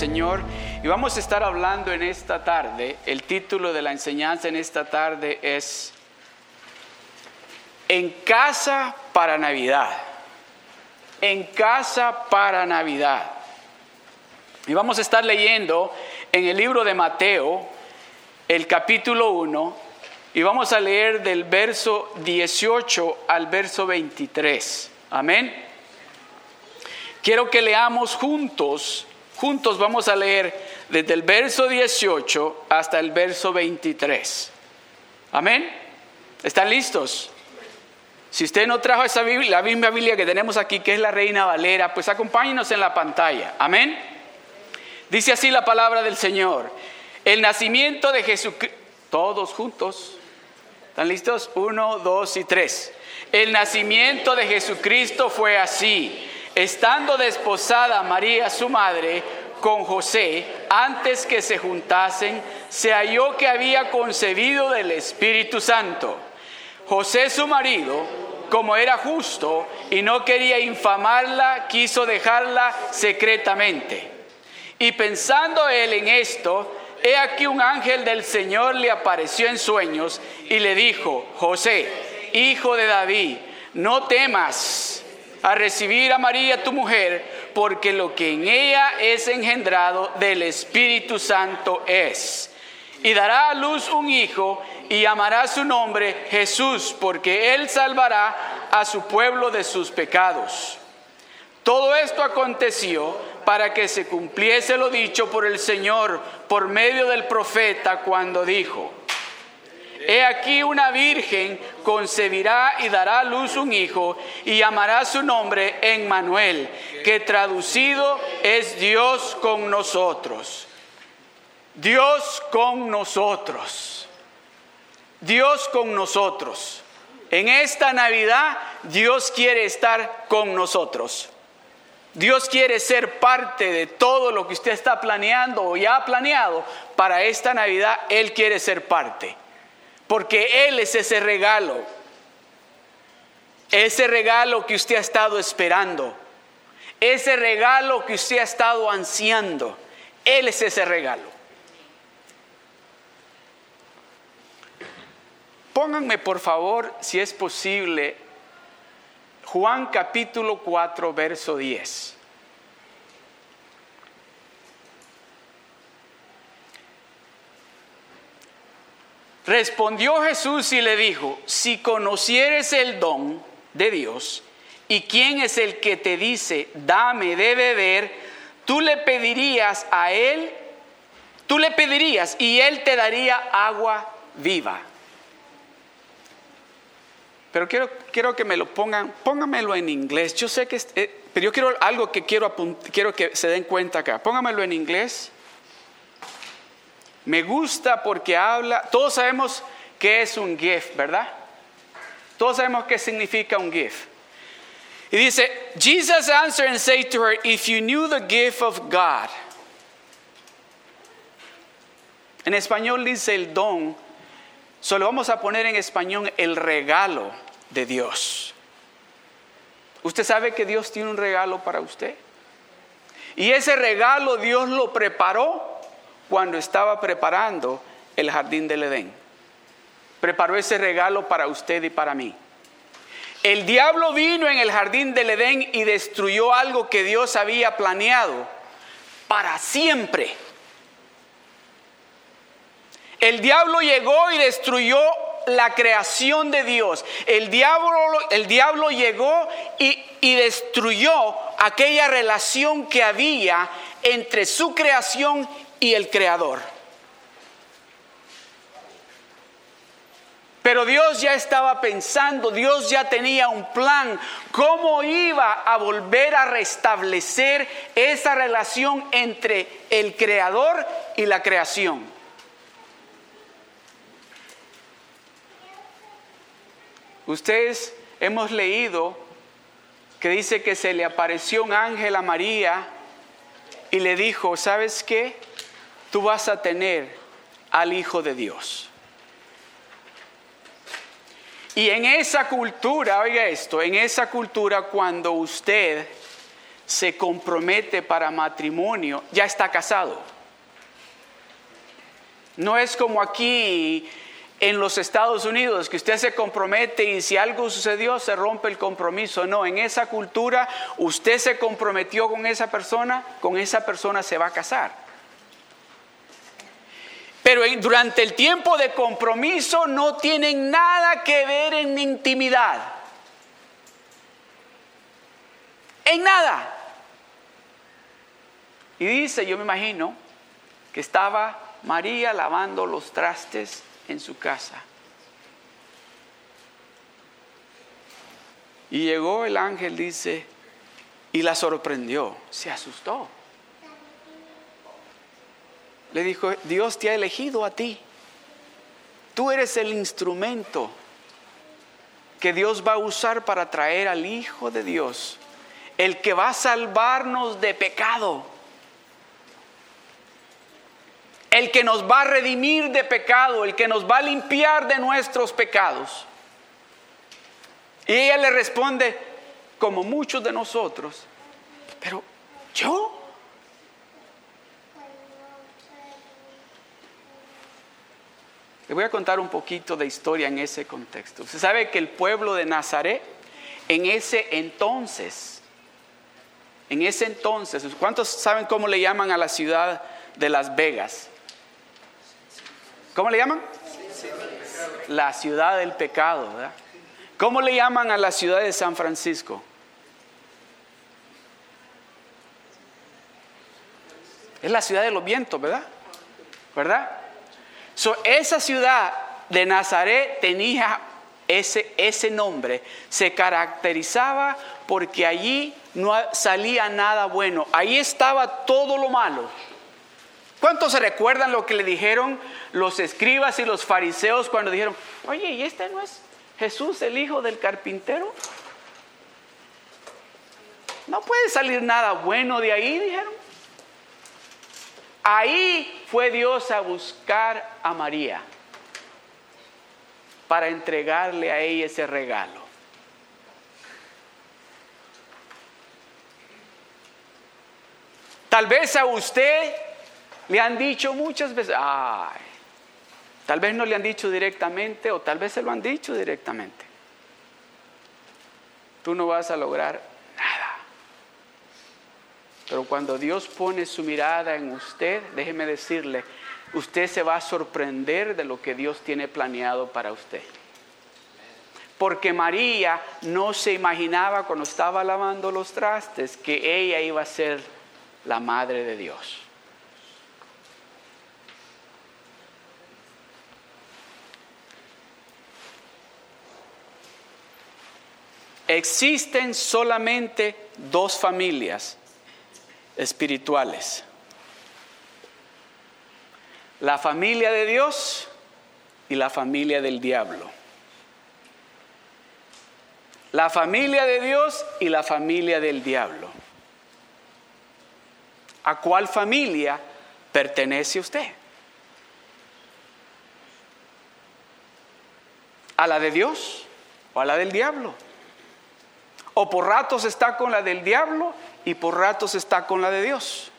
[0.00, 0.40] Señor
[0.82, 4.86] y vamos a estar hablando en esta tarde, el título de la enseñanza en esta
[4.88, 5.92] tarde es
[7.86, 9.90] En casa para Navidad.
[11.20, 13.30] En casa para Navidad.
[14.66, 15.94] Y vamos a estar leyendo
[16.32, 17.68] en el libro de Mateo,
[18.48, 19.76] el capítulo 1,
[20.32, 24.90] y vamos a leer del verso 18 al verso 23.
[25.10, 25.66] Amén.
[27.22, 29.06] Quiero que leamos juntos,
[29.40, 30.54] juntos vamos a leer
[30.90, 34.52] desde el verso 18 hasta el verso 23.
[35.32, 35.70] Amén.
[36.42, 37.30] ¿Están listos?
[38.30, 41.10] Si usted no trajo esa Biblia, la misma Biblia que tenemos aquí, que es la
[41.10, 43.54] Reina Valera, pues acompáñenos en la pantalla.
[43.58, 43.98] Amén.
[45.08, 46.70] Dice así la palabra del Señor.
[47.24, 48.76] El nacimiento de Jesucristo,
[49.08, 50.16] todos juntos.
[50.90, 51.50] ¿Están listos?
[51.54, 52.92] Uno, dos y tres.
[53.32, 56.26] El nacimiento de Jesucristo fue así.
[56.54, 59.22] Estando desposada María, su madre,
[59.60, 66.16] con José, antes que se juntasen, se halló que había concebido del Espíritu Santo.
[66.86, 68.04] José, su marido,
[68.50, 74.10] como era justo y no quería infamarla, quiso dejarla secretamente.
[74.78, 80.20] Y pensando él en esto, he aquí un ángel del Señor le apareció en sueños
[80.48, 81.86] y le dijo, José,
[82.32, 83.36] hijo de David,
[83.74, 85.04] no temas
[85.42, 91.18] a recibir a María tu mujer, porque lo que en ella es engendrado del Espíritu
[91.18, 92.50] Santo es.
[93.02, 98.84] Y dará a luz un hijo y llamará su nombre Jesús, porque él salvará a
[98.84, 100.78] su pueblo de sus pecados.
[101.62, 107.26] Todo esto aconteció para que se cumpliese lo dicho por el Señor por medio del
[107.26, 108.92] profeta cuando dijo,
[110.06, 115.76] He aquí una virgen concebirá y dará a luz un hijo y llamará su nombre
[115.82, 116.68] Emmanuel,
[117.04, 120.66] que traducido es Dios con nosotros.
[121.74, 124.08] Dios con nosotros.
[125.20, 126.82] Dios con nosotros.
[127.30, 131.28] En esta Navidad Dios quiere estar con nosotros.
[132.14, 136.64] Dios quiere ser parte de todo lo que usted está planeando o ya ha planeado
[136.96, 138.00] para esta Navidad.
[138.08, 139.36] Él quiere ser parte
[140.10, 141.84] porque Él es ese regalo,
[143.70, 146.16] ese regalo que usted ha estado esperando,
[146.98, 149.78] ese regalo que usted ha estado ansiando,
[150.24, 151.22] Él es ese regalo.
[155.72, 158.16] Pónganme por favor, si es posible,
[159.44, 162.19] Juan capítulo 4, verso 10.
[169.50, 173.42] Respondió Jesús y le dijo, si conocieres el don
[173.74, 174.44] de Dios
[174.86, 178.12] y quién es el que te dice, dame de beber,
[178.64, 180.52] tú le pedirías a él,
[181.48, 184.82] tú le pedirías y él te daría agua viva.
[187.50, 190.32] Pero quiero, quiero que me lo pongan, póngamelo en inglés.
[190.36, 192.54] Yo sé que, eh, pero yo quiero algo que quiero,
[192.92, 194.22] quiero que se den cuenta acá.
[194.22, 195.32] Póngamelo en inglés.
[197.26, 199.62] Me gusta porque habla, todos sabemos
[199.98, 201.28] qué es un gift, ¿verdad?
[202.38, 204.06] Todos sabemos qué significa un gift.
[205.10, 209.28] Y dice, Jesus answered and said to her, if you knew the gift of God.
[212.44, 213.94] En español dice el don,
[214.80, 217.30] solo vamos a poner en español el regalo
[217.70, 218.54] de Dios.
[220.02, 222.14] ¿Usted sabe que Dios tiene un regalo para usted?
[223.36, 225.69] Y ese regalo Dios lo preparó
[226.30, 227.82] cuando estaba preparando
[228.16, 229.12] el jardín del Edén.
[230.20, 232.34] Preparó ese regalo para usted y para mí.
[233.42, 238.46] El diablo vino en el jardín del Edén y destruyó algo que Dios había planeado
[239.26, 240.32] para siempre.
[243.18, 245.00] El diablo llegó y destruyó
[245.46, 247.04] la creación de Dios.
[247.26, 249.48] El diablo, el diablo llegó
[249.78, 251.12] y, y destruyó
[251.58, 253.68] aquella relación que había
[254.02, 255.48] entre su creación
[255.80, 256.60] y el creador.
[260.62, 264.20] Pero Dios ya estaba pensando, Dios ya tenía un plan,
[264.52, 270.86] cómo iba a volver a restablecer esa relación entre el creador
[271.16, 272.04] y la creación.
[277.26, 279.16] Ustedes hemos leído
[280.20, 282.86] que dice que se le apareció un ángel a María
[283.90, 285.36] y le dijo, ¿sabes qué?
[286.10, 287.14] Tú vas a tener
[287.70, 288.88] al Hijo de Dios.
[291.74, 296.06] Y en esa cultura, oiga esto, en esa cultura cuando usted
[296.84, 300.20] se compromete para matrimonio, ya está casado.
[302.56, 304.10] No es como aquí
[304.58, 308.76] en los Estados Unidos, que usted se compromete y si algo sucedió se rompe el
[308.76, 309.46] compromiso.
[309.46, 310.68] No, en esa cultura
[310.98, 315.09] usted se comprometió con esa persona, con esa persona se va a casar.
[317.50, 322.80] Pero durante el tiempo de compromiso no tienen nada que ver en intimidad.
[326.04, 326.72] En nada.
[329.00, 330.14] Y dice, yo me imagino,
[330.92, 334.80] que estaba María lavando los trastes en su casa.
[338.92, 340.46] Y llegó el ángel, dice,
[341.32, 343.26] y la sorprendió, se asustó.
[346.12, 347.98] Le dijo, Dios te ha elegido a ti.
[349.34, 350.90] Tú eres el instrumento
[352.40, 355.38] que Dios va a usar para traer al Hijo de Dios,
[355.98, 358.44] el que va a salvarnos de pecado
[361.50, 364.98] el que nos va a redimir de pecado, el que nos va a limpiar de
[364.98, 366.24] nuestros pecados.
[368.06, 369.18] Y ella le responde,
[369.78, 371.24] como muchos de nosotros,
[371.98, 372.22] pero
[372.74, 373.16] yo.
[378.90, 381.44] Le voy a contar un poquito de historia en ese contexto.
[381.44, 383.22] Usted sabe que el pueblo de Nazaret,
[383.86, 385.62] en ese entonces,
[386.88, 390.02] en ese entonces, ¿cuántos saben cómo le llaman a la ciudad
[390.34, 391.28] de Las Vegas?
[393.14, 393.60] ¿Cómo le llaman?
[395.06, 396.72] La ciudad del pecado, ¿verdad?
[397.38, 399.62] ¿Cómo le llaman a la ciudad de San Francisco?
[404.60, 405.84] Es la ciudad de los vientos, ¿verdad?
[406.74, 407.19] ¿Verdad?
[408.24, 409.12] Esa ciudad
[409.48, 411.00] de Nazaret tenía
[411.48, 414.56] ese, ese nombre, se caracterizaba
[414.86, 419.48] porque allí no salía nada bueno, ahí estaba todo lo malo.
[420.60, 422.38] ¿Cuántos se recuerdan lo que le dijeron
[422.72, 424.94] los escribas y los fariseos cuando dijeron,
[425.26, 426.20] oye, ¿y este no es
[426.58, 428.32] Jesús, el hijo del carpintero?
[431.06, 433.39] No puede salir nada bueno de ahí, dijeron.
[435.22, 438.40] Ahí fue Dios a buscar a María
[440.48, 442.60] para entregarle a ella ese regalo.
[448.48, 449.72] Tal vez a usted
[450.48, 452.40] le han dicho muchas veces, ay,
[453.46, 456.84] tal vez no le han dicho directamente o tal vez se lo han dicho directamente.
[459.04, 460.09] Tú no vas a lograr.
[462.70, 466.22] Pero cuando Dios pone su mirada en usted, déjeme decirle,
[466.72, 470.42] usted se va a sorprender de lo que Dios tiene planeado para usted.
[471.98, 477.60] Porque María no se imaginaba cuando estaba lavando los trastes que ella iba a ser
[478.24, 479.40] la madre de Dios.
[488.76, 490.54] existen solamente
[490.92, 491.98] dos familias
[493.00, 494.04] espirituales.
[496.80, 498.28] La familia de Dios
[499.08, 500.50] y la familia del diablo.
[503.32, 506.28] La familia de Dios y la familia del diablo.
[508.64, 509.80] ¿A cuál familia
[510.30, 511.26] pertenece usted?
[515.78, 516.66] ¿A la de Dios
[517.14, 517.94] o a la del diablo?
[519.32, 523.02] O por ratos está con la del diablo y por ratos está con la de
[523.02, 523.50] Dios.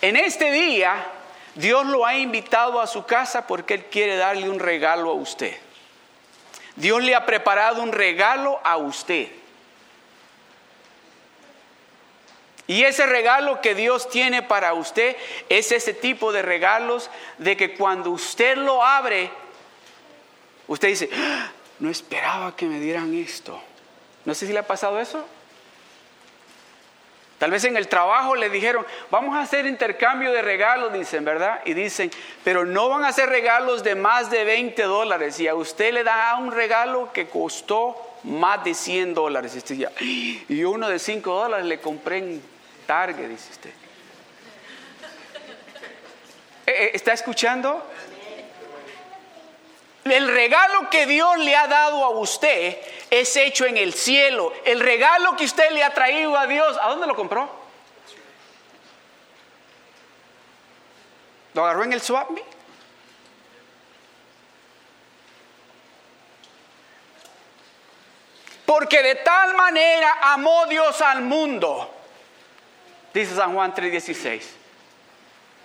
[0.00, 1.06] En este día,
[1.54, 5.56] Dios lo ha invitado a su casa porque Él quiere darle un regalo a usted.
[6.76, 9.28] Dios le ha preparado un regalo a usted.
[12.66, 15.16] Y ese regalo que Dios tiene para usted
[15.48, 19.30] es ese tipo de regalos de que cuando usted lo abre,
[20.66, 23.60] Usted dice, ah, no esperaba que me dieran esto.
[24.24, 25.24] No sé si le ha pasado eso.
[27.38, 31.60] Tal vez en el trabajo le dijeron, vamos a hacer intercambio de regalos, dicen, ¿verdad?
[31.64, 32.10] Y dicen,
[32.42, 35.38] pero no van a hacer regalos de más de 20 dólares.
[35.40, 39.62] Y a usted le da un regalo que costó más de 100 dólares.
[40.48, 42.42] Y uno de 5 dólares le compré en
[42.86, 43.70] Target, dice usted.
[46.66, 47.86] Eh, eh, ¿Está escuchando?
[50.04, 52.78] El regalo que Dios le ha dado a usted
[53.10, 54.52] es hecho en el cielo.
[54.64, 57.48] El regalo que usted le ha traído a Dios, ¿a dónde lo compró?
[61.54, 62.30] ¿Lo agarró en el swap
[68.66, 71.94] Porque de tal manera amó Dios al mundo,
[73.12, 74.42] dice San Juan 3:16,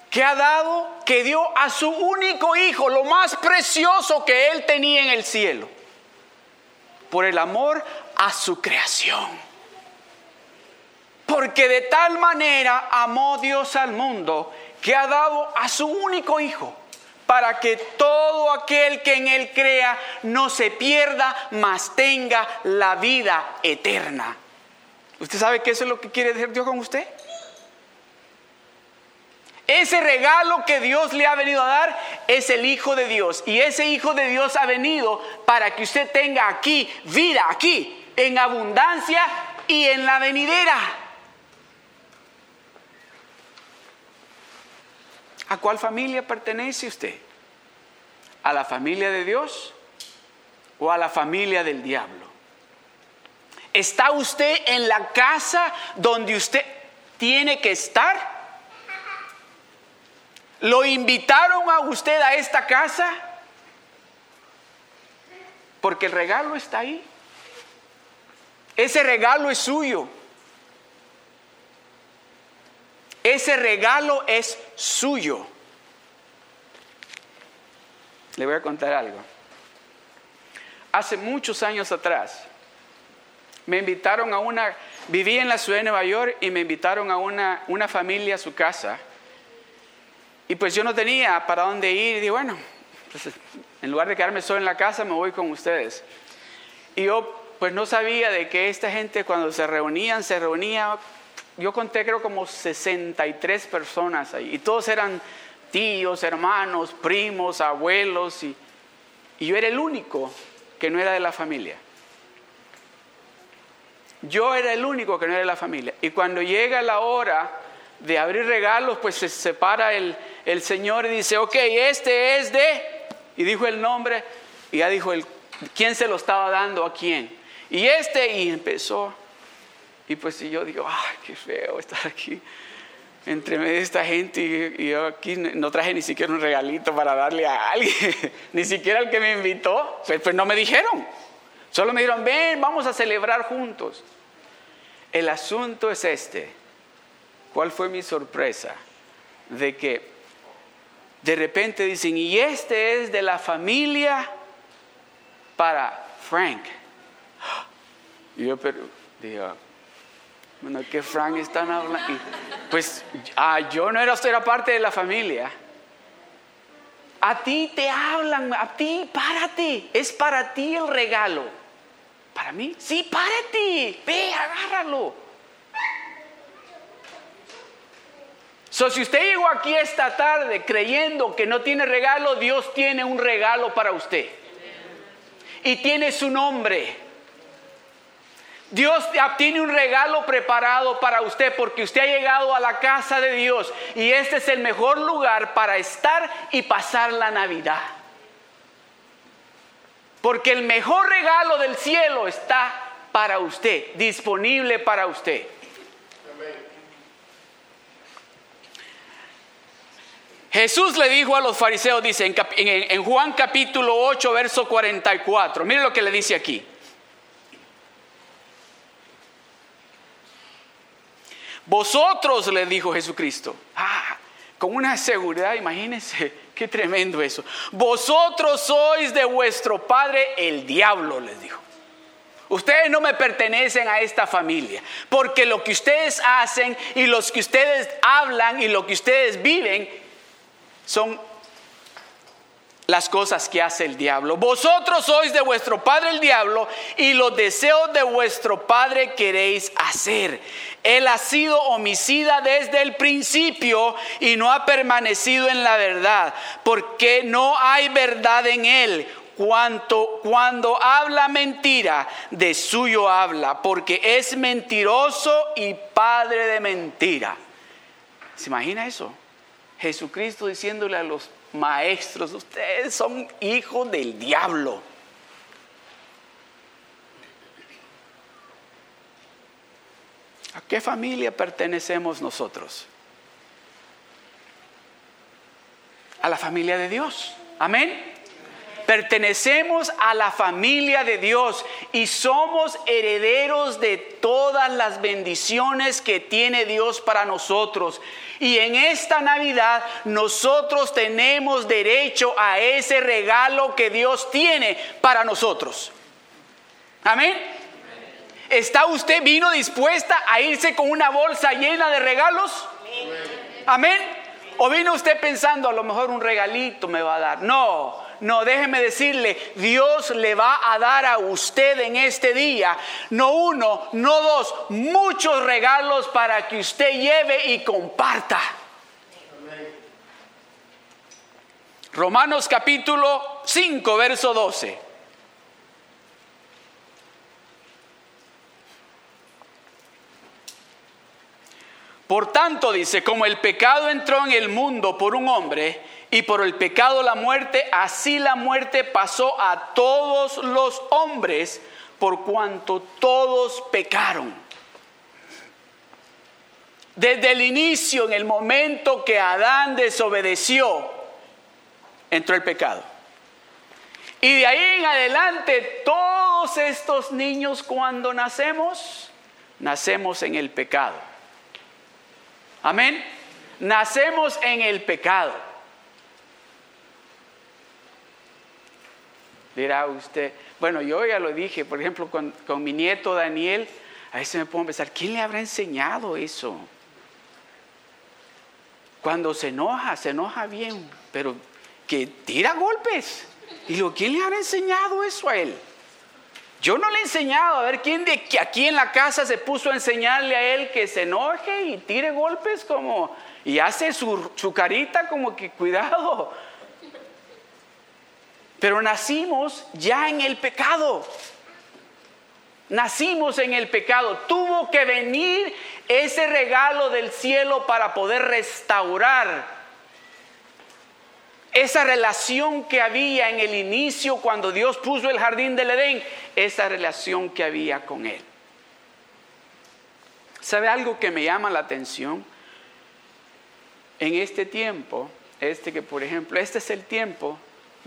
[0.09, 5.03] que ha dado, que dio a su único hijo, lo más precioso que él tenía
[5.03, 5.69] en el cielo,
[7.09, 7.83] por el amor
[8.15, 9.49] a su creación.
[11.25, 14.51] Porque de tal manera amó Dios al mundo
[14.81, 16.75] que ha dado a su único Hijo,
[17.25, 23.57] para que todo aquel que en Él crea no se pierda, mas tenga la vida
[23.61, 24.35] eterna.
[25.19, 27.05] ¿Usted sabe que eso es lo que quiere decir Dios con usted?
[29.69, 33.43] Ese regalo que Dios le ha venido a dar es el Hijo de Dios.
[33.45, 38.39] Y ese Hijo de Dios ha venido para que usted tenga aquí vida, aquí, en
[38.39, 39.21] abundancia
[39.67, 40.75] y en la venidera.
[45.49, 47.13] ¿A cuál familia pertenece usted?
[48.41, 49.75] ¿A la familia de Dios
[50.79, 52.25] o a la familia del diablo?
[53.71, 56.65] ¿Está usted en la casa donde usted
[57.19, 58.38] tiene que estar?
[60.61, 63.09] ¿Lo invitaron a usted a esta casa?
[65.81, 67.03] Porque el regalo está ahí.
[68.75, 70.07] Ese regalo es suyo.
[73.23, 75.45] Ese regalo es suyo.
[78.35, 79.19] Le voy a contar algo.
[80.91, 82.43] Hace muchos años atrás,
[83.65, 84.75] me invitaron a una,
[85.09, 88.37] viví en la ciudad de Nueva York y me invitaron a una, una familia a
[88.39, 88.97] su casa.
[90.49, 92.57] Y pues yo no tenía para dónde ir y dije, bueno,
[93.09, 93.29] pues,
[93.81, 96.03] en lugar de quedarme solo en la casa, me voy con ustedes.
[96.97, 100.97] Y yo pues no sabía de que esta gente cuando se reunían, se reunía
[101.59, 105.21] yo conté creo como 63 personas ahí, y todos eran
[105.71, 108.55] tíos, hermanos, primos, abuelos, y,
[109.39, 110.33] y yo era el único
[110.79, 111.75] que no era de la familia.
[114.21, 115.93] Yo era el único que no era de la familia.
[116.01, 117.51] Y cuando llega la hora
[117.99, 120.15] de abrir regalos, pues se separa el,
[120.51, 122.81] el Señor dice, ok, este es de,
[123.37, 124.23] y dijo el nombre,
[124.71, 125.23] y ya dijo el,
[125.75, 127.29] quién se lo estaba dando a quién.
[127.69, 129.13] Y este, y empezó
[130.07, 132.41] y pues yo digo, ay, qué feo estar aquí
[133.27, 137.45] entre medio esta gente y, yo aquí no traje ni siquiera un regalito para darle
[137.45, 138.15] a alguien,
[138.53, 141.05] ni siquiera el que me invitó, pues, pues no me dijeron,
[141.69, 144.03] solo me dijeron, ven, vamos a celebrar juntos.
[145.11, 146.49] El asunto es este,
[147.53, 148.73] ¿cuál fue mi sorpresa?
[149.49, 150.18] De que
[151.21, 154.29] de repente dicen, y este es de la familia
[155.55, 156.63] para Frank.
[158.37, 158.77] Y yo, pero,
[160.61, 162.19] bueno, que Frank están hablando.
[162.71, 163.03] pues
[163.35, 165.51] ah, yo no era, era parte de la familia.
[167.21, 169.89] A ti te hablan, a ti, párate.
[169.93, 171.43] Es para ti el regalo.
[172.33, 172.73] ¿Para mí?
[172.77, 173.99] Sí, párate.
[174.05, 175.13] Ve, agárralo.
[178.79, 183.17] So, si usted llegó aquí esta tarde creyendo que no tiene regalo, Dios tiene un
[183.17, 184.29] regalo para usted.
[185.65, 186.95] Y tiene su nombre.
[188.71, 189.03] Dios
[189.37, 193.69] tiene un regalo preparado para usted porque usted ha llegado a la casa de Dios
[193.95, 197.81] y este es el mejor lugar para estar y pasar la Navidad.
[200.21, 202.73] Porque el mejor regalo del cielo está
[203.11, 205.58] para usted, disponible para usted.
[210.51, 215.93] Jesús le dijo a los fariseos, dice en, Juan capítulo 8, verso 44, mire lo
[215.93, 216.65] que le dice aquí.
[221.67, 223.55] Vosotros, le dijo Jesucristo.
[223.75, 224.17] Ah,
[224.57, 227.43] con una seguridad, imagínense, qué tremendo eso.
[227.71, 231.59] Vosotros sois de vuestro padre el diablo, les dijo.
[232.49, 237.41] Ustedes no me pertenecen a esta familia, porque lo que ustedes hacen y los que
[237.41, 239.87] ustedes hablan y lo que ustedes viven
[240.89, 241.19] son
[242.87, 244.37] las cosas que hace el diablo.
[244.37, 246.67] Vosotros sois de vuestro padre el diablo
[246.97, 250.41] y los deseos de vuestro padre queréis hacer.
[250.81, 257.21] Él ha sido homicida desde el principio y no ha permanecido en la verdad, porque
[257.23, 259.07] no hay verdad en él.
[259.37, 267.37] Cuanto, cuando habla mentira, de suyo habla, porque es mentiroso y padre de mentira.
[268.35, 269.13] ¿Se imagina eso?
[269.79, 274.81] Jesucristo diciéndole a los maestros, ustedes son hijos del diablo.
[280.53, 282.85] ¿A qué familia pertenecemos nosotros?
[286.21, 287.33] A la familia de Dios.
[287.59, 288.18] Amén.
[288.89, 296.65] Pertenecemos a la familia de Dios y somos herederos de todas las bendiciones que tiene
[296.65, 298.01] Dios para nosotros.
[298.39, 305.91] Y en esta Navidad nosotros tenemos derecho a ese regalo que Dios tiene para nosotros.
[307.03, 307.39] Amén.
[308.49, 312.67] ¿Está usted vino dispuesta a irse con una bolsa llena de regalos?
[313.67, 313.99] Amén.
[314.57, 317.41] ¿O vino usted pensando a lo mejor un regalito me va a dar?
[317.43, 322.77] No, no, déjeme decirle, Dios le va a dar a usted en este día,
[323.11, 328.39] no uno, no dos, muchos regalos para que usted lleve y comparta.
[331.93, 334.89] Romanos capítulo 5, verso 12.
[342.09, 345.79] Por tanto, dice, como el pecado entró en el mundo por un hombre
[346.11, 351.61] y por el pecado la muerte, así la muerte pasó a todos los hombres
[351.99, 354.33] por cuanto todos pecaron.
[356.95, 360.89] Desde el inicio, en el momento que Adán desobedeció,
[362.09, 362.83] entró el pecado.
[364.19, 369.11] Y de ahí en adelante, todos estos niños cuando nacemos,
[369.59, 370.95] nacemos en el pecado.
[372.63, 373.01] Amén.
[373.59, 375.48] Nacemos en el pecado.
[379.59, 383.67] Dirá usted, bueno, yo ya lo dije, por ejemplo, con, mi nieto Daniel,
[384.13, 386.55] a veces me puedo pensar, ¿quién le habrá enseñado eso?
[389.01, 391.35] Cuando se enoja, se enoja bien, pero
[391.85, 393.27] que tira golpes.
[393.67, 395.53] Y lo, ¿quién le habrá enseñado eso a él?
[396.61, 399.71] Yo no le he enseñado a ver quién de aquí en la casa se puso
[399.71, 404.53] a enseñarle a él que se enoje y tire golpes como y hace su, su
[404.53, 406.31] carita como que cuidado.
[408.59, 411.07] Pero nacimos ya en el pecado.
[412.69, 414.17] Nacimos en el pecado.
[414.27, 415.53] Tuvo que venir
[415.87, 419.59] ese regalo del cielo para poder restaurar
[421.51, 426.03] esa relación que había en el inicio cuando Dios puso el jardín del Edén,
[426.35, 428.21] esa relación que había con Él.
[430.41, 432.23] ¿Sabe algo que me llama la atención?
[433.99, 435.09] En este tiempo,
[435.41, 437.37] este que por ejemplo, este es el tiempo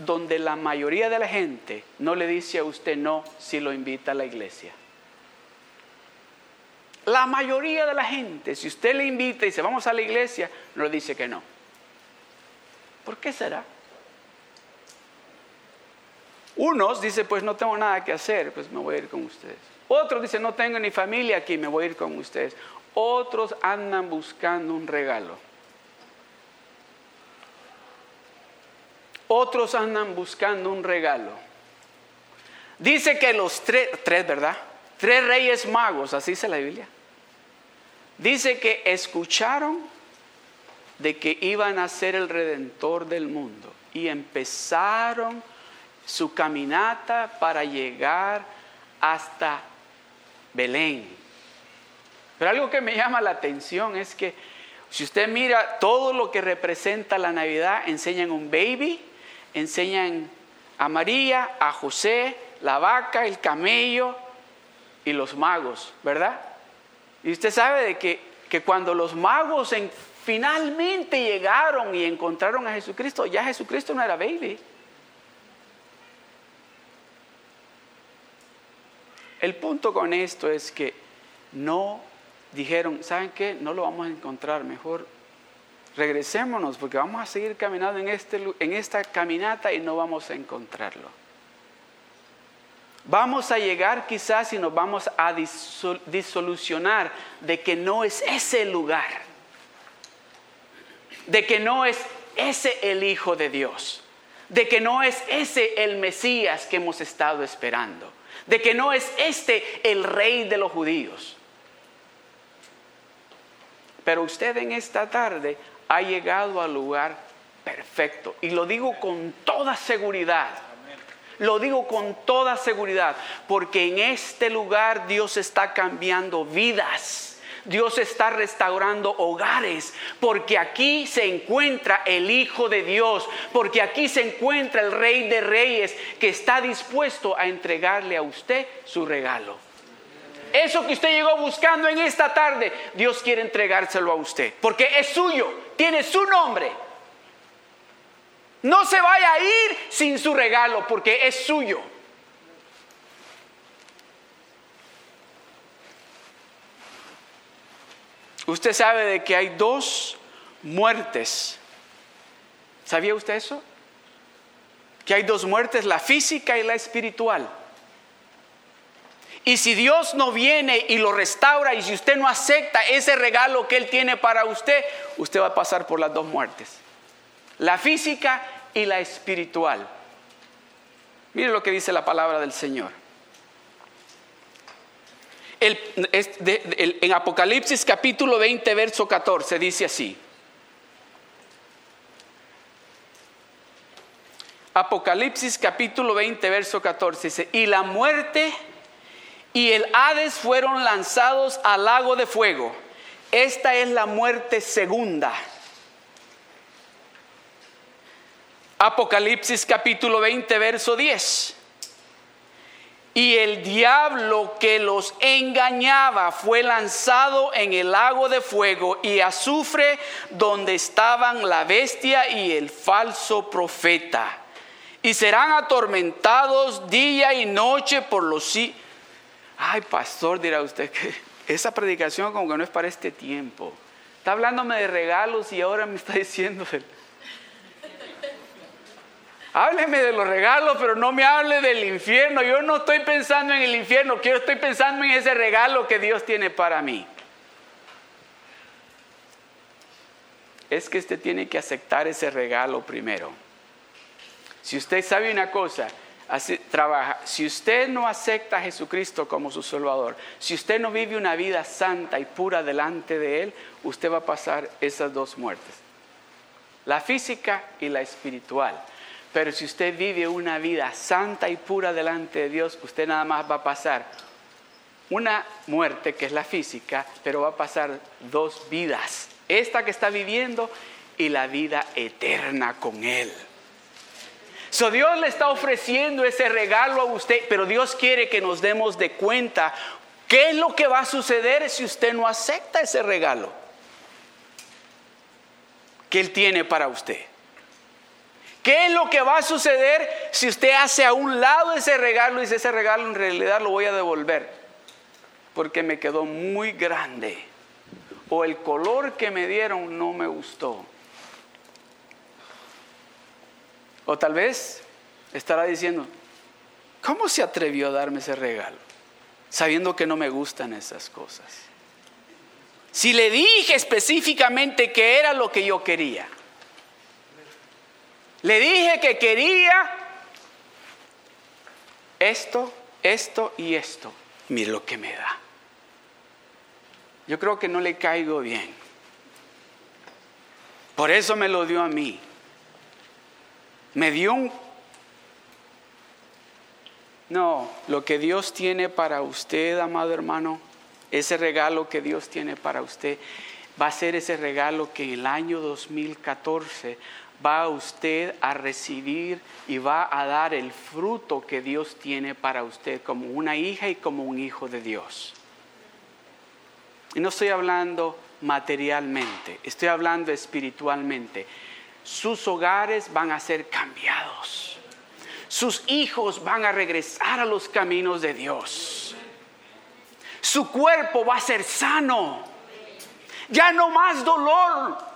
[0.05, 4.11] donde la mayoría de la gente no le dice a usted no si lo invita
[4.11, 4.71] a la iglesia.
[7.05, 10.49] La mayoría de la gente, si usted le invita y dice vamos a la iglesia,
[10.75, 11.41] no le dice que no.
[13.03, 13.63] ¿Por qué será?
[16.55, 19.57] Unos dicen, pues no tengo nada que hacer, pues me voy a ir con ustedes.
[19.87, 22.55] Otros dicen, no tengo ni familia aquí, me voy a ir con ustedes.
[22.93, 25.37] Otros andan buscando un regalo.
[29.35, 31.31] Otros andan buscando un regalo.
[32.77, 34.55] Dice que los tres, tres, ¿verdad?
[34.97, 36.87] Tres reyes magos, así dice la Biblia.
[38.19, 39.79] Dice que escucharon
[40.99, 45.41] de que iban a ser el redentor del mundo y empezaron
[46.05, 48.45] su caminata para llegar
[49.01, 49.61] hasta
[50.53, 51.07] Belén.
[52.37, 54.35] Pero algo que me llama la atención es que
[54.91, 58.99] si usted mira todo lo que representa la Navidad, enseñan un baby,
[59.53, 60.29] enseñan
[60.77, 64.15] a María, a José, la vaca, el camello
[65.05, 66.39] y los magos, ¿verdad?
[67.23, 69.89] Y usted sabe de que, que cuando los magos en,
[70.23, 74.59] finalmente llegaron y encontraron a Jesucristo, ya Jesucristo no era baby.
[79.41, 80.93] El punto con esto es que
[81.51, 81.99] no
[82.53, 83.55] dijeron, ¿saben qué?
[83.59, 85.05] No lo vamos a encontrar, mejor
[85.95, 90.33] regresémonos porque vamos a seguir caminando en, este, en esta caminata y no vamos a
[90.33, 91.09] encontrarlo.
[93.05, 99.33] Vamos a llegar quizás y nos vamos a disolucionar de que no es ese lugar
[101.27, 101.99] de que no es
[102.35, 104.03] ese el Hijo de Dios,
[104.49, 108.11] de que no es ese el Mesías que hemos estado esperando,
[108.47, 111.37] de que no es este el Rey de los judíos.
[114.03, 115.57] Pero usted en esta tarde
[115.95, 117.15] ha llegado al lugar
[117.63, 118.35] perfecto.
[118.41, 120.49] Y lo digo con toda seguridad.
[121.39, 123.15] Lo digo con toda seguridad.
[123.47, 127.33] Porque en este lugar Dios está cambiando vidas.
[127.65, 134.21] Dios está restaurando hogares, porque aquí se encuentra el Hijo de Dios, porque aquí se
[134.21, 139.57] encuentra el Rey de Reyes que está dispuesto a entregarle a usted su regalo.
[140.53, 145.07] Eso que usted llegó buscando en esta tarde, Dios quiere entregárselo a usted, porque es
[145.07, 146.71] suyo, tiene su nombre.
[148.61, 151.81] No se vaya a ir sin su regalo porque es suyo.
[158.45, 160.17] Usted sabe de que hay dos
[160.61, 161.57] muertes.
[162.85, 163.63] ¿Sabía usted eso?
[165.03, 167.49] Que hay dos muertes, la física y la espiritual.
[169.45, 173.67] Y si Dios no viene y lo restaura y si usted no acepta ese regalo
[173.67, 174.83] que Él tiene para usted,
[175.17, 176.77] usted va a pasar por las dos muertes.
[177.59, 178.41] La física
[178.73, 179.85] y la espiritual.
[181.33, 182.91] Mire lo que dice la palabra del Señor.
[185.59, 190.17] en Apocalipsis capítulo 20, verso 14, dice así.
[194.73, 198.51] Apocalipsis capítulo 20, verso 14 dice, y la muerte
[199.53, 202.75] y el Hades fueron lanzados al lago de fuego.
[203.31, 205.33] Esta es la muerte segunda.
[208.79, 211.55] Apocalipsis capítulo 20, verso 10.
[213.15, 219.99] Y el diablo que los engañaba fue lanzado en el lago de fuego y azufre
[220.31, 224.39] donde estaban la bestia y el falso profeta.
[225.03, 228.43] Y serán atormentados día y noche por los
[229.65, 231.13] Ay, pastor, dirá usted que
[231.47, 233.73] esa predicación como que no es para este tiempo.
[234.17, 236.65] Está hablándome de regalos y ahora me está diciendo...
[239.53, 242.41] Hábleme de los regalos, pero no me hable del infierno.
[242.41, 246.25] Yo no estoy pensando en el infierno, quiero estoy pensando en ese regalo que Dios
[246.25, 247.07] tiene para mí.
[250.69, 253.31] Es que usted tiene que aceptar ese regalo primero.
[254.61, 255.87] Si usted sabe una cosa,
[256.27, 257.19] Así trabaja.
[257.25, 261.63] Si usted no acepta a Jesucristo como su Salvador, si usted no vive una vida
[261.63, 265.75] santa y pura delante de Él, usted va a pasar esas dos muertes.
[266.85, 268.79] La física y la espiritual.
[269.33, 273.49] Pero si usted vive una vida santa y pura delante de Dios, usted nada más
[273.49, 274.05] va a pasar
[275.09, 277.99] una muerte que es la física, pero va a pasar
[278.31, 279.29] dos vidas.
[279.47, 280.69] Esta que está viviendo
[281.17, 283.31] y la vida eterna con Él.
[284.73, 288.97] So Dios le está ofreciendo ese regalo a usted, pero Dios quiere que nos demos
[288.97, 289.71] de cuenta
[290.27, 293.53] qué es lo que va a suceder si usted no acepta ese regalo
[296.09, 297.19] que Él tiene para usted.
[298.63, 302.39] ¿Qué es lo que va a suceder si usted hace a un lado ese regalo
[302.39, 304.49] y dice ese regalo en realidad lo voy a devolver?
[305.53, 307.37] Porque me quedó muy grande.
[308.27, 310.83] O el color que me dieron no me gustó.
[314.05, 314.81] O tal vez
[315.33, 316.05] estará diciendo,
[317.01, 318.77] ¿cómo se atrevió a darme ese regalo?
[319.49, 321.45] Sabiendo que no me gustan esas cosas.
[322.91, 326.27] Si le dije específicamente que era lo que yo quería.
[328.41, 329.89] Le dije que quería
[332.19, 334.11] esto, esto y esto.
[334.49, 335.37] Mire lo que me da.
[337.25, 338.73] Yo creo que no le caigo bien.
[340.95, 342.19] Por eso me lo dio a mí
[343.93, 344.51] me dio un...
[347.29, 350.59] No, lo que Dios tiene para usted, amado hermano,
[351.11, 353.17] ese regalo que Dios tiene para usted,
[353.81, 356.97] va a ser ese regalo que en el año 2014
[357.43, 363.01] va usted a recibir y va a dar el fruto que Dios tiene para usted
[363.01, 365.33] como una hija y como un hijo de Dios.
[367.15, 371.45] Y no estoy hablando materialmente, estoy hablando espiritualmente
[372.03, 374.77] sus hogares van a ser cambiados.
[375.47, 379.15] Sus hijos van a regresar a los caminos de Dios.
[380.41, 382.43] Su cuerpo va a ser sano.
[383.49, 385.12] Ya no más dolor.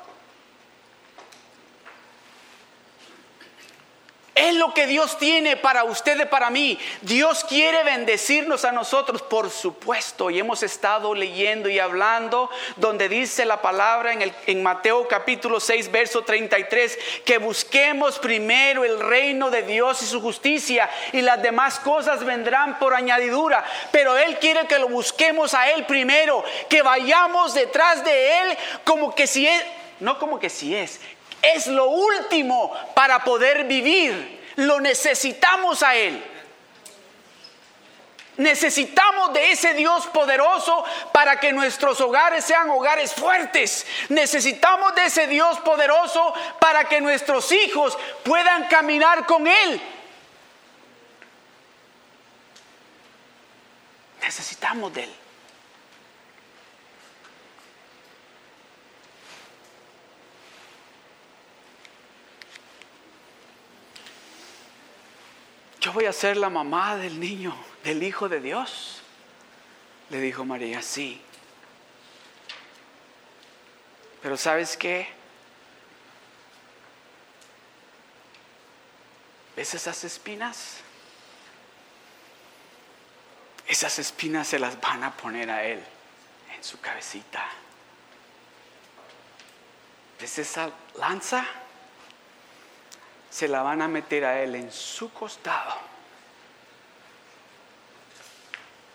[4.38, 6.78] Es lo que Dios tiene para usted y para mí.
[7.02, 10.30] Dios quiere bendecirnos a nosotros, por supuesto.
[10.30, 15.92] Y hemos estado leyendo y hablando donde dice la palabra en, en Mateo capítulo 6,
[15.92, 21.80] verso 33, que busquemos primero el reino de Dios y su justicia y las demás
[21.80, 23.66] cosas vendrán por añadidura.
[23.92, 29.16] Pero Él quiere que lo busquemos a Él primero, que vayamos detrás de Él como
[29.16, 29.64] que si es,
[30.00, 31.00] no como que si es,
[31.42, 34.52] es lo último para poder vivir.
[34.58, 36.24] Lo necesitamos a Él.
[38.38, 43.86] Necesitamos de ese Dios poderoso para que nuestros hogares sean hogares fuertes.
[44.10, 49.82] Necesitamos de ese Dios poderoso para que nuestros hijos puedan caminar con Él.
[54.22, 55.27] Necesitamos de Él.
[65.94, 69.02] Voy a ser la mamá del niño, del Hijo de Dios.
[70.10, 71.22] Le dijo María, sí.
[74.22, 75.10] Pero ¿sabes qué?
[79.56, 80.78] ¿Ves esas espinas?
[83.68, 85.84] Esas espinas se las van a poner a él
[86.56, 87.46] en su cabecita.
[90.20, 91.46] ¿Ves esa lanza?
[93.38, 95.76] Se la van a meter a él en su costado.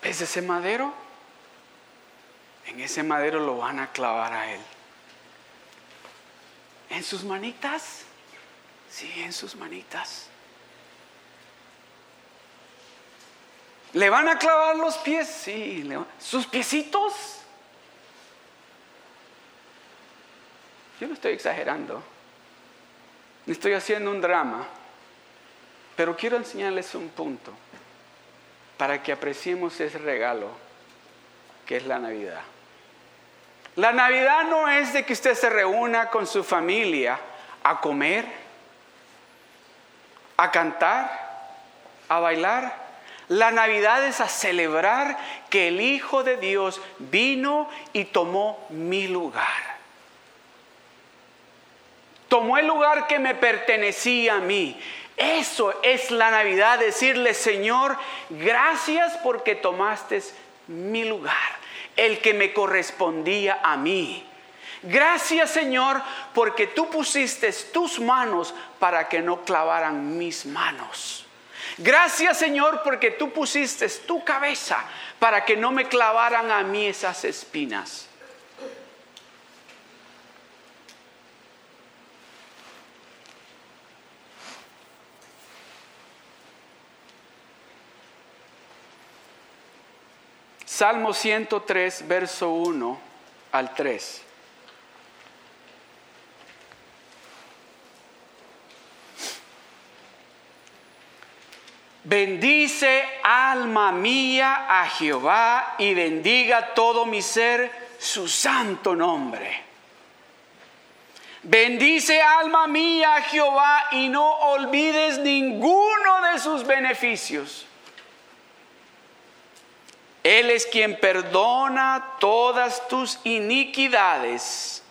[0.02, 0.92] ¿Ves ese madero?
[2.66, 4.60] En ese madero lo van a clavar a él.
[6.90, 8.00] ¿En sus manitas?
[8.90, 10.26] Sí, en sus manitas.
[13.92, 15.28] ¿Le van a clavar los pies?
[15.28, 15.88] Sí.
[16.18, 17.12] ¿Sus piecitos?
[20.98, 22.02] Yo no estoy exagerando.
[23.46, 24.66] Estoy haciendo un drama.
[25.96, 27.52] Pero quiero enseñarles un punto
[28.76, 30.48] para que apreciemos ese regalo
[31.66, 32.40] que es la Navidad.
[33.76, 37.18] La Navidad no es de que usted se reúna con su familia
[37.62, 38.26] a comer,
[40.36, 41.10] a cantar,
[42.08, 42.82] a bailar.
[43.28, 45.16] La Navidad es a celebrar
[45.48, 49.71] que el Hijo de Dios vino y tomó mi lugar.
[52.32, 54.80] Tomó el lugar que me pertenecía a mí.
[55.18, 57.98] Eso es la Navidad, decirle, Señor,
[58.30, 60.22] gracias porque tomaste
[60.66, 61.36] mi lugar,
[61.94, 64.26] el que me correspondía a mí.
[64.82, 66.00] Gracias Señor
[66.32, 71.26] porque tú pusiste tus manos para que no clavaran mis manos.
[71.76, 74.82] Gracias Señor porque tú pusiste tu cabeza
[75.18, 78.08] para que no me clavaran a mí esas espinas.
[90.72, 93.00] Salmo 103, verso 1
[93.52, 94.22] al 3.
[102.04, 109.62] Bendice alma mía a Jehová y bendiga todo mi ser su santo nombre.
[111.42, 117.66] Bendice alma mía a Jehová y no olvides ninguno de sus beneficios.
[120.22, 124.82] Él es quien perdona todas tus iniquidades,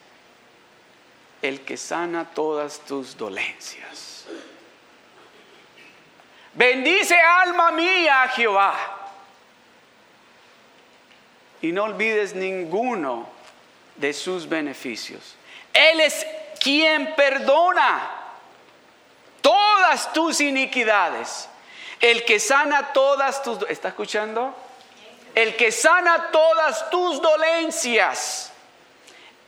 [1.41, 4.25] el que sana todas tus dolencias.
[6.53, 8.97] Bendice alma mía a Jehová.
[11.61, 13.29] Y no olvides ninguno
[13.95, 15.35] de sus beneficios.
[15.73, 16.25] Él es
[16.59, 18.11] quien perdona
[19.41, 21.47] todas tus iniquidades.
[22.01, 23.59] El que sana todas tus...
[23.69, 24.55] ¿Está escuchando?
[25.35, 28.51] El que sana todas tus dolencias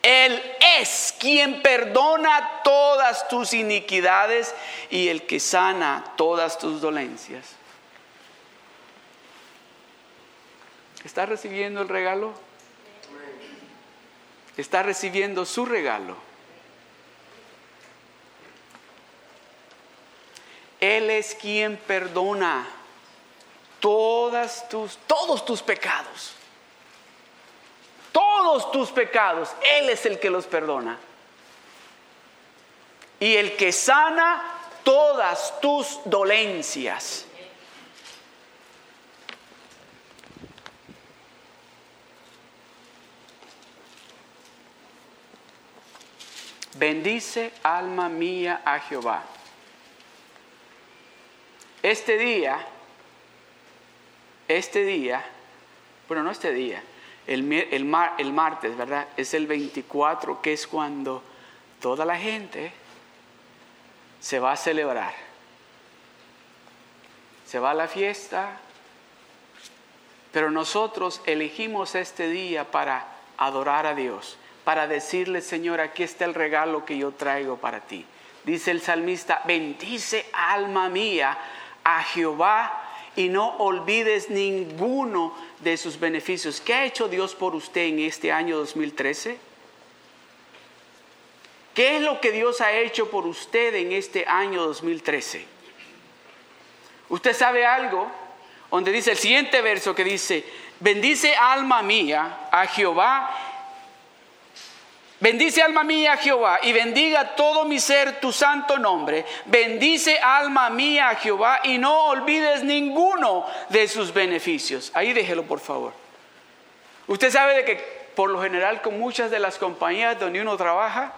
[0.03, 0.43] él
[0.79, 4.53] es quien perdona todas tus iniquidades
[4.89, 7.55] y el que sana todas tus dolencias.
[11.05, 12.33] ¿Está recibiendo el regalo?
[14.57, 16.17] Está recibiendo su regalo.
[20.81, 22.67] Él es quien perdona
[23.83, 26.35] todas tus, todos tus pecados
[28.43, 29.49] todos tus pecados.
[29.77, 30.97] Él es el que los perdona.
[33.19, 34.43] Y el que sana
[34.83, 37.25] todas tus dolencias.
[46.75, 49.23] Bendice alma mía a Jehová.
[51.81, 52.65] Este día,
[54.47, 55.23] este día,
[56.07, 56.81] bueno, no este día,
[57.27, 57.85] el,
[58.33, 59.07] martes, ¿verdad?
[59.15, 61.23] Es el 24, que es cuando
[61.81, 62.71] toda la gente
[64.19, 65.13] se va a celebrar.
[67.45, 68.57] Se va a la fiesta,
[70.31, 73.05] pero nosotros elegimos este día para
[73.37, 78.05] adorar a Dios, para decirle, Señor, aquí está el regalo que yo traigo para ti.
[78.43, 81.37] Dice el salmista, bendice alma mía
[81.83, 82.82] a Jehová
[83.15, 86.61] y no olvides ninguno de sus beneficios.
[86.61, 89.37] ¿Qué ha hecho Dios por usted en este año 2013?
[91.73, 95.45] ¿Qué es lo que Dios ha hecho por usted en este año 2013?
[97.09, 98.11] ¿Usted sabe algo?
[98.69, 100.43] Donde dice el siguiente verso que dice,
[100.79, 103.52] bendice alma mía a Jehová,
[105.23, 109.23] Bendice alma mía Jehová y bendiga todo mi ser tu santo nombre.
[109.45, 114.91] Bendice alma mía Jehová y no olvides ninguno de sus beneficios.
[114.93, 115.93] Ahí déjelo por favor.
[117.07, 117.75] Usted sabe de que
[118.17, 121.13] por lo general con muchas de las compañías donde uno trabaja,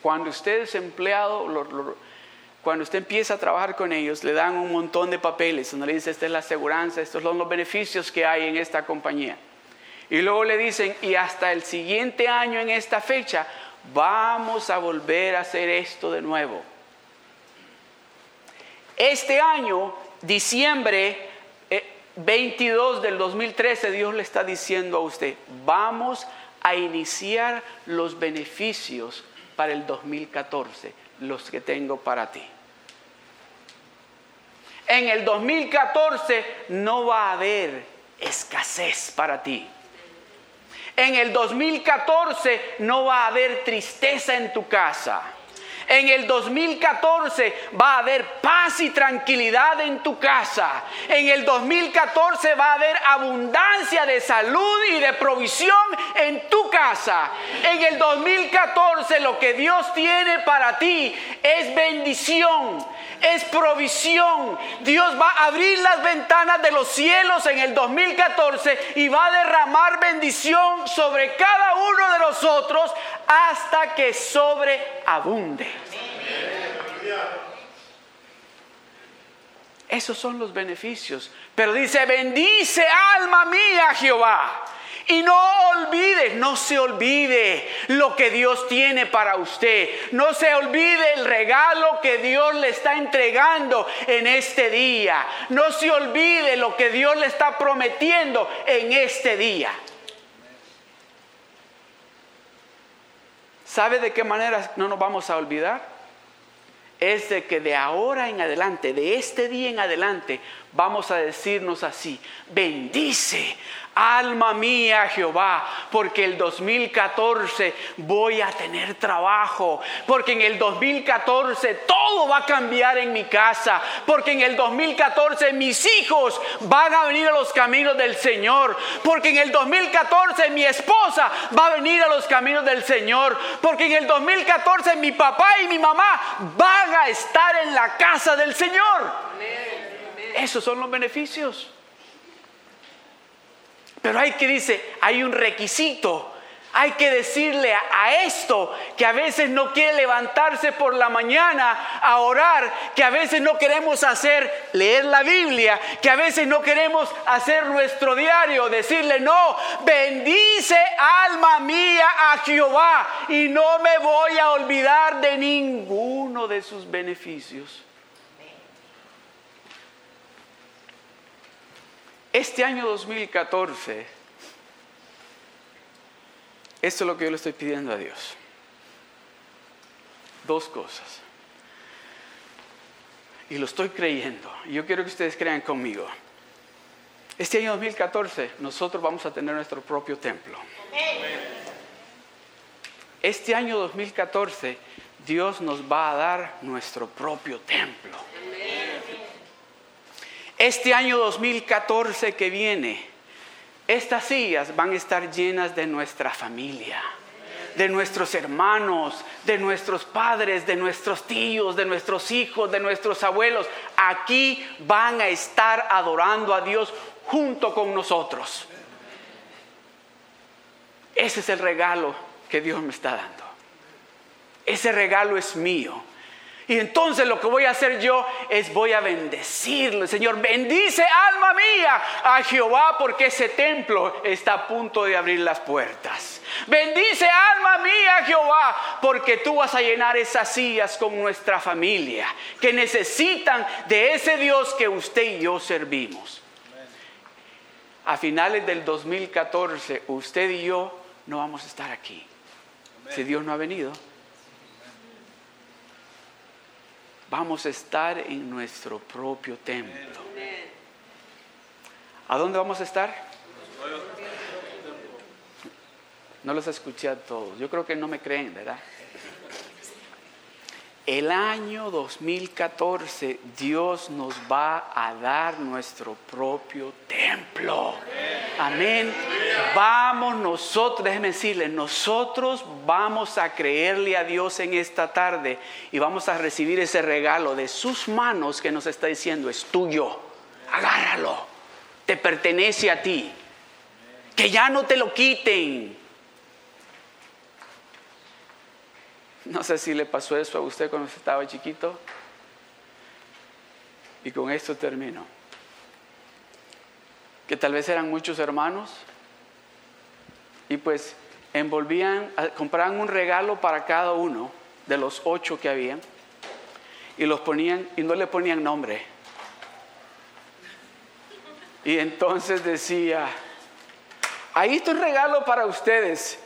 [0.00, 1.44] cuando usted es empleado,
[2.62, 5.94] cuando usted empieza a trabajar con ellos, le dan un montón de papeles donde le
[5.94, 9.36] dice, esta es la aseguranza, estos son los beneficios que hay en esta compañía.
[10.12, 13.46] Y luego le dicen, y hasta el siguiente año en esta fecha,
[13.94, 16.62] vamos a volver a hacer esto de nuevo.
[18.94, 21.30] Este año, diciembre
[22.16, 26.26] 22 eh, del 2013, Dios le está diciendo a usted, vamos
[26.60, 29.24] a iniciar los beneficios
[29.56, 32.44] para el 2014, los que tengo para ti.
[34.88, 37.82] En el 2014 no va a haber
[38.20, 39.66] escasez para ti.
[40.96, 45.22] En el 2014 no va a haber tristeza en tu casa.
[45.88, 50.84] En el 2014 va a haber paz y tranquilidad en tu casa.
[51.08, 55.76] En el 2014 va a haber abundancia de salud y de provisión
[56.14, 57.30] en tu casa.
[57.62, 62.84] En el 2014 lo que Dios tiene para ti es bendición,
[63.20, 64.58] es provisión.
[64.80, 69.44] Dios va a abrir las ventanas de los cielos en el 2014 y va a
[69.44, 72.92] derramar bendición sobre cada uno de nosotros
[73.26, 75.81] hasta que sobreabunde.
[79.92, 81.30] Esos son los beneficios.
[81.54, 82.82] Pero dice, bendice
[83.14, 84.64] alma mía Jehová.
[85.08, 85.36] Y no
[85.68, 89.90] olvide, no se olvide lo que Dios tiene para usted.
[90.12, 95.26] No se olvide el regalo que Dios le está entregando en este día.
[95.50, 99.72] No se olvide lo que Dios le está prometiendo en este día.
[103.66, 105.91] ¿Sabe de qué manera no nos vamos a olvidar?
[107.02, 110.38] Es de que de ahora en adelante, de este día en adelante,
[110.72, 112.18] vamos a decirnos así,
[112.50, 113.56] bendice
[113.94, 122.26] Alma mía Jehová, porque el 2014 voy a tener trabajo, porque en el 2014 todo
[122.26, 127.28] va a cambiar en mi casa, porque en el 2014 mis hijos van a venir
[127.28, 132.08] a los caminos del Señor, porque en el 2014 mi esposa va a venir a
[132.08, 137.08] los caminos del Señor, porque en el 2014 mi papá y mi mamá van a
[137.08, 139.32] estar en la casa del Señor.
[140.36, 141.70] Esos son los beneficios.
[144.02, 146.32] Pero hay que dice, hay un requisito.
[146.74, 152.18] Hay que decirle a, esto que a veces no quiere levantarse por la mañana a
[152.20, 157.10] orar, que a veces no queremos hacer leer la Biblia, que a veces no queremos
[157.26, 160.78] hacer nuestro diario, decirle no, bendice
[161.26, 167.82] alma mía a Jehová y no me voy a olvidar de ninguno de sus beneficios.
[172.32, 174.06] Este año 2014,
[176.80, 178.34] esto es lo que yo le estoy pidiendo a Dios.
[180.46, 181.20] Dos cosas.
[183.50, 184.50] Y lo estoy creyendo.
[184.64, 186.06] Y yo quiero que ustedes crean conmigo.
[187.36, 190.58] Este año 2014 nosotros vamos a tener nuestro propio templo.
[193.20, 194.78] Este año 2014
[195.26, 198.16] Dios nos va a dar nuestro propio templo
[200.62, 203.04] este año 2014 que viene,
[203.88, 207.02] estas sillas van a estar llenas de nuestra familia,
[207.74, 213.66] de nuestros hermanos, de nuestros padres, de nuestros tíos, de nuestros hijos, de nuestros abuelos.
[213.96, 216.94] Aquí van a estar adorando a Dios
[217.26, 218.68] junto con nosotros.
[221.16, 222.14] Ese es el regalo
[222.48, 223.44] que Dios me está dando.
[224.64, 226.11] Ese regalo es mío.
[226.68, 230.06] Y entonces lo que voy a hacer yo es voy a bendecirle.
[230.06, 235.58] Señor, bendice alma mía a Jehová porque ese templo está a punto de abrir las
[235.60, 236.40] puertas.
[236.68, 242.26] Bendice alma mía Jehová porque tú vas a llenar esas sillas con nuestra familia
[242.60, 246.42] que necesitan de ese Dios que usted y yo servimos.
[248.04, 250.96] A finales del 2014 usted y yo
[251.26, 252.24] no vamos a estar aquí.
[253.10, 253.92] Si Dios no ha venido.
[257.32, 260.20] Vamos a estar en nuestro propio templo.
[262.28, 263.10] ¿A dónde vamos a estar?
[266.44, 267.58] No los escuché a todos.
[267.58, 268.78] Yo creo que no me creen, ¿verdad?
[271.06, 277.94] El año 2014 Dios nos va a dar nuestro propio templo.
[278.58, 279.10] Amén.
[279.74, 285.58] Vamos nosotros, déjeme decirle, nosotros vamos a creerle a Dios en esta tarde
[285.90, 290.20] y vamos a recibir ese regalo de sus manos que nos está diciendo, es tuyo,
[290.70, 291.46] agárralo,
[292.04, 293.32] te pertenece a ti,
[294.36, 295.96] que ya no te lo quiten.
[299.44, 301.98] No sé si le pasó eso a usted cuando estaba chiquito.
[304.24, 305.26] Y con esto termino.
[307.48, 308.90] Que tal vez eran muchos hermanos
[310.72, 311.14] y pues
[311.52, 314.50] envolvían, compraban un regalo para cada uno
[314.86, 316.00] de los ocho que habían
[317.18, 319.02] y los ponían y no le ponían nombre.
[321.84, 323.28] Y entonces decía,
[324.54, 326.38] ahí está un regalo para ustedes.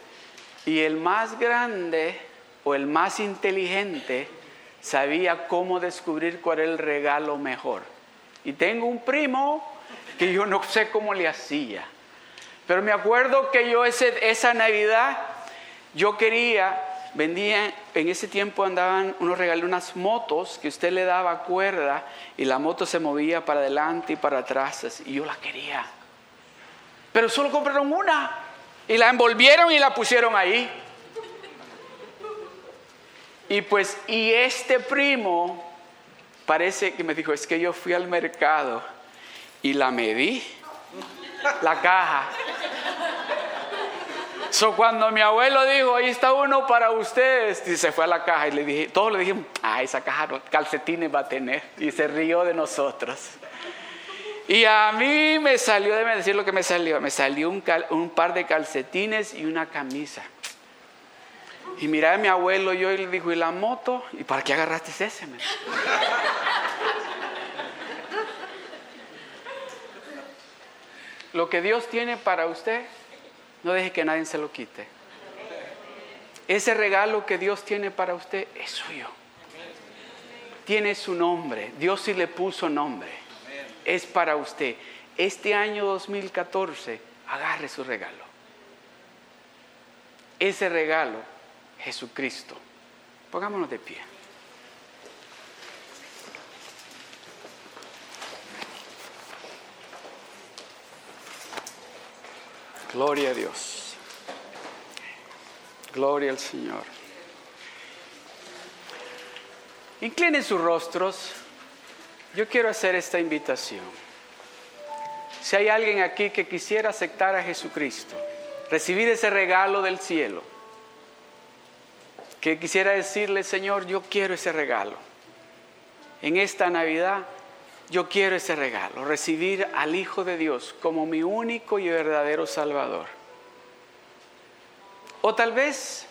[0.64, 2.18] Y el más grande
[2.64, 4.26] o el más inteligente
[4.80, 7.82] sabía cómo descubrir cuál era el regalo mejor.
[8.44, 9.64] Y tengo un primo
[10.18, 11.86] que yo no sé cómo le hacía.
[12.66, 15.18] Pero me acuerdo que yo ese, esa Navidad,
[15.94, 16.80] yo quería,
[17.14, 22.04] vendía, en ese tiempo andaban unos regalos, unas motos que usted le daba cuerda
[22.36, 25.02] y la moto se movía para adelante y para atrás.
[25.06, 25.86] Y yo la quería.
[27.12, 28.30] Pero solo compraron una
[28.88, 30.70] y la envolvieron y la pusieron ahí.
[33.48, 35.64] Y pues, y este primo
[36.46, 38.82] parece que me dijo, es que yo fui al mercado
[39.62, 40.42] y la medí,
[41.62, 42.28] la caja.
[44.56, 48.24] So, cuando mi abuelo dijo, ahí está uno para ustedes, y se fue a la
[48.24, 51.62] caja y le dije, todos le dijimos, ah, esa caja calcetines va a tener.
[51.76, 53.32] Y se rió de nosotros.
[54.48, 58.08] Y a mí me salió, déjeme decir lo que me salió, me salió un, un
[58.08, 60.22] par de calcetines y una camisa.
[61.78, 64.06] Y miré a mi abuelo yo y le dijo, ¿y la moto?
[64.14, 65.26] ¿Y para qué agarraste ese?
[71.34, 72.86] Lo que Dios tiene para usted,
[73.66, 74.86] no deje que nadie se lo quite.
[76.46, 79.08] Ese regalo que Dios tiene para usted es suyo.
[80.64, 81.72] Tiene su nombre.
[81.76, 83.10] Dios sí le puso nombre.
[83.84, 84.76] Es para usted.
[85.16, 88.24] Este año 2014, agarre su regalo.
[90.38, 91.18] Ese regalo,
[91.80, 92.56] Jesucristo.
[93.32, 93.98] Pongámonos de pie.
[102.96, 103.94] Gloria a Dios.
[105.92, 106.82] Gloria al Señor.
[110.00, 111.32] Inclinen sus rostros.
[112.34, 113.84] Yo quiero hacer esta invitación.
[115.42, 118.16] Si hay alguien aquí que quisiera aceptar a Jesucristo,
[118.70, 120.42] recibir ese regalo del cielo,
[122.40, 124.96] que quisiera decirle, Señor, yo quiero ese regalo.
[126.22, 127.26] En esta Navidad
[127.90, 133.06] yo quiero ese regalo, recibir al Hijo de Dios como mi único y verdadero Salvador.
[135.22, 136.06] O tal vez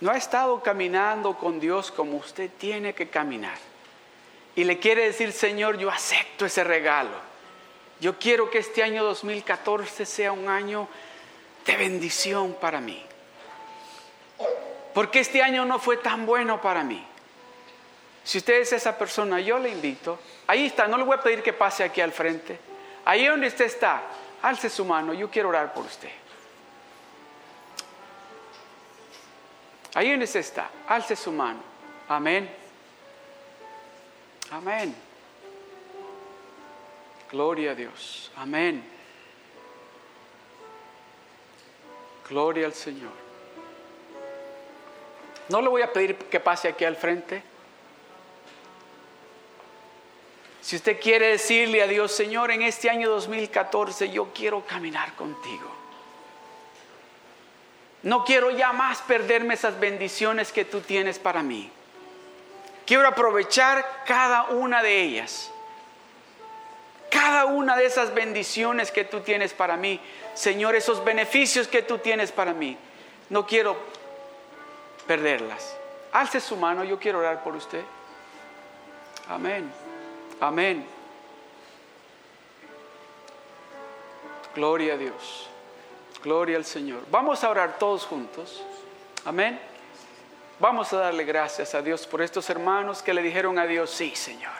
[0.00, 3.56] no ha estado caminando con Dios como usted tiene que caminar.
[4.56, 7.34] Y le quiere decir, Señor, yo acepto ese regalo.
[8.00, 10.88] Yo quiero que este año 2014 sea un año
[11.66, 13.02] de bendición para mí.
[14.92, 17.04] Porque este año no fue tan bueno para mí.
[18.24, 20.18] Si usted es esa persona, yo le invito.
[20.46, 22.58] Ahí está, no le voy a pedir que pase aquí al frente.
[23.04, 24.02] Ahí donde usted está,
[24.40, 26.10] alce su mano, yo quiero orar por usted.
[29.94, 31.60] Ahí donde usted está, alce su mano.
[32.08, 32.48] Amén.
[34.50, 34.94] Amén.
[37.30, 38.32] Gloria a Dios.
[38.36, 38.82] Amén.
[42.28, 43.12] Gloria al Señor.
[45.50, 47.53] No le voy a pedir que pase aquí al frente.
[50.64, 55.70] Si usted quiere decirle a Dios, Señor, en este año 2014 yo quiero caminar contigo.
[58.02, 61.70] No quiero ya más perderme esas bendiciones que tú tienes para mí.
[62.86, 65.52] Quiero aprovechar cada una de ellas.
[67.10, 70.00] Cada una de esas bendiciones que tú tienes para mí.
[70.32, 72.78] Señor, esos beneficios que tú tienes para mí.
[73.28, 73.76] No quiero
[75.06, 75.76] perderlas.
[76.12, 77.84] Alce su mano, yo quiero orar por usted.
[79.28, 79.83] Amén.
[80.40, 80.86] Amén.
[84.54, 85.48] Gloria a Dios.
[86.22, 87.02] Gloria al Señor.
[87.10, 88.62] Vamos a orar todos juntos.
[89.24, 89.60] Amén.
[90.60, 94.14] Vamos a darle gracias a Dios por estos hermanos que le dijeron a Dios, sí,
[94.14, 94.52] Señor.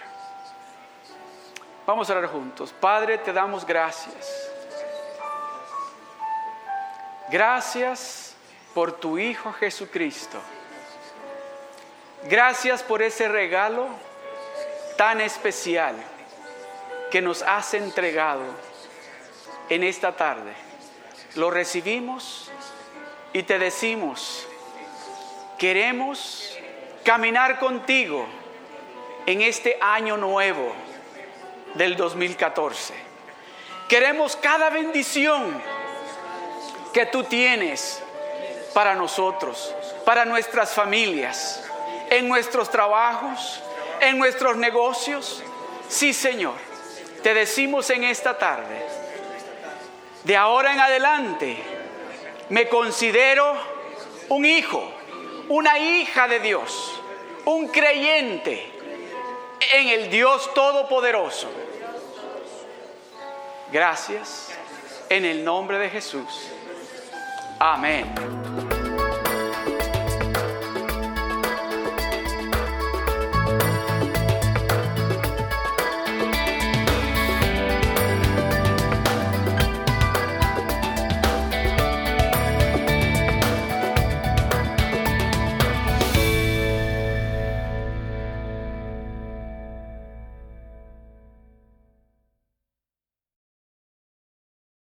[1.87, 2.72] Vamos a orar juntos.
[2.72, 4.51] Padre, te damos gracias.
[7.31, 8.35] Gracias
[8.75, 10.39] por tu Hijo Jesucristo.
[12.25, 13.89] Gracias por ese regalo
[14.97, 15.95] tan especial
[17.11, 18.42] que nos has entregado
[19.68, 20.53] en esta tarde.
[21.34, 22.51] Lo recibimos
[23.32, 24.47] y te decimos,
[25.59, 26.57] queremos
[27.05, 28.26] caminar contigo
[29.26, 30.72] en este año nuevo
[31.74, 32.95] del 2014.
[33.88, 35.61] Queremos cada bendición
[36.92, 38.03] que tú tienes
[38.72, 39.74] para nosotros,
[40.05, 41.62] para nuestras familias,
[42.11, 43.62] en nuestros trabajos,
[44.09, 45.43] en nuestros negocios.
[45.89, 46.55] Sí, Señor,
[47.23, 48.87] te decimos en esta tarde,
[50.25, 51.57] de ahora en adelante,
[52.49, 53.57] me considero
[54.29, 54.91] un hijo,
[55.49, 57.01] una hija de Dios,
[57.45, 58.71] un creyente
[59.73, 61.51] en el Dios Todopoderoso.
[63.73, 64.51] Gracias
[65.09, 66.51] en el nombre de Jesús.
[67.59, 68.74] Amén.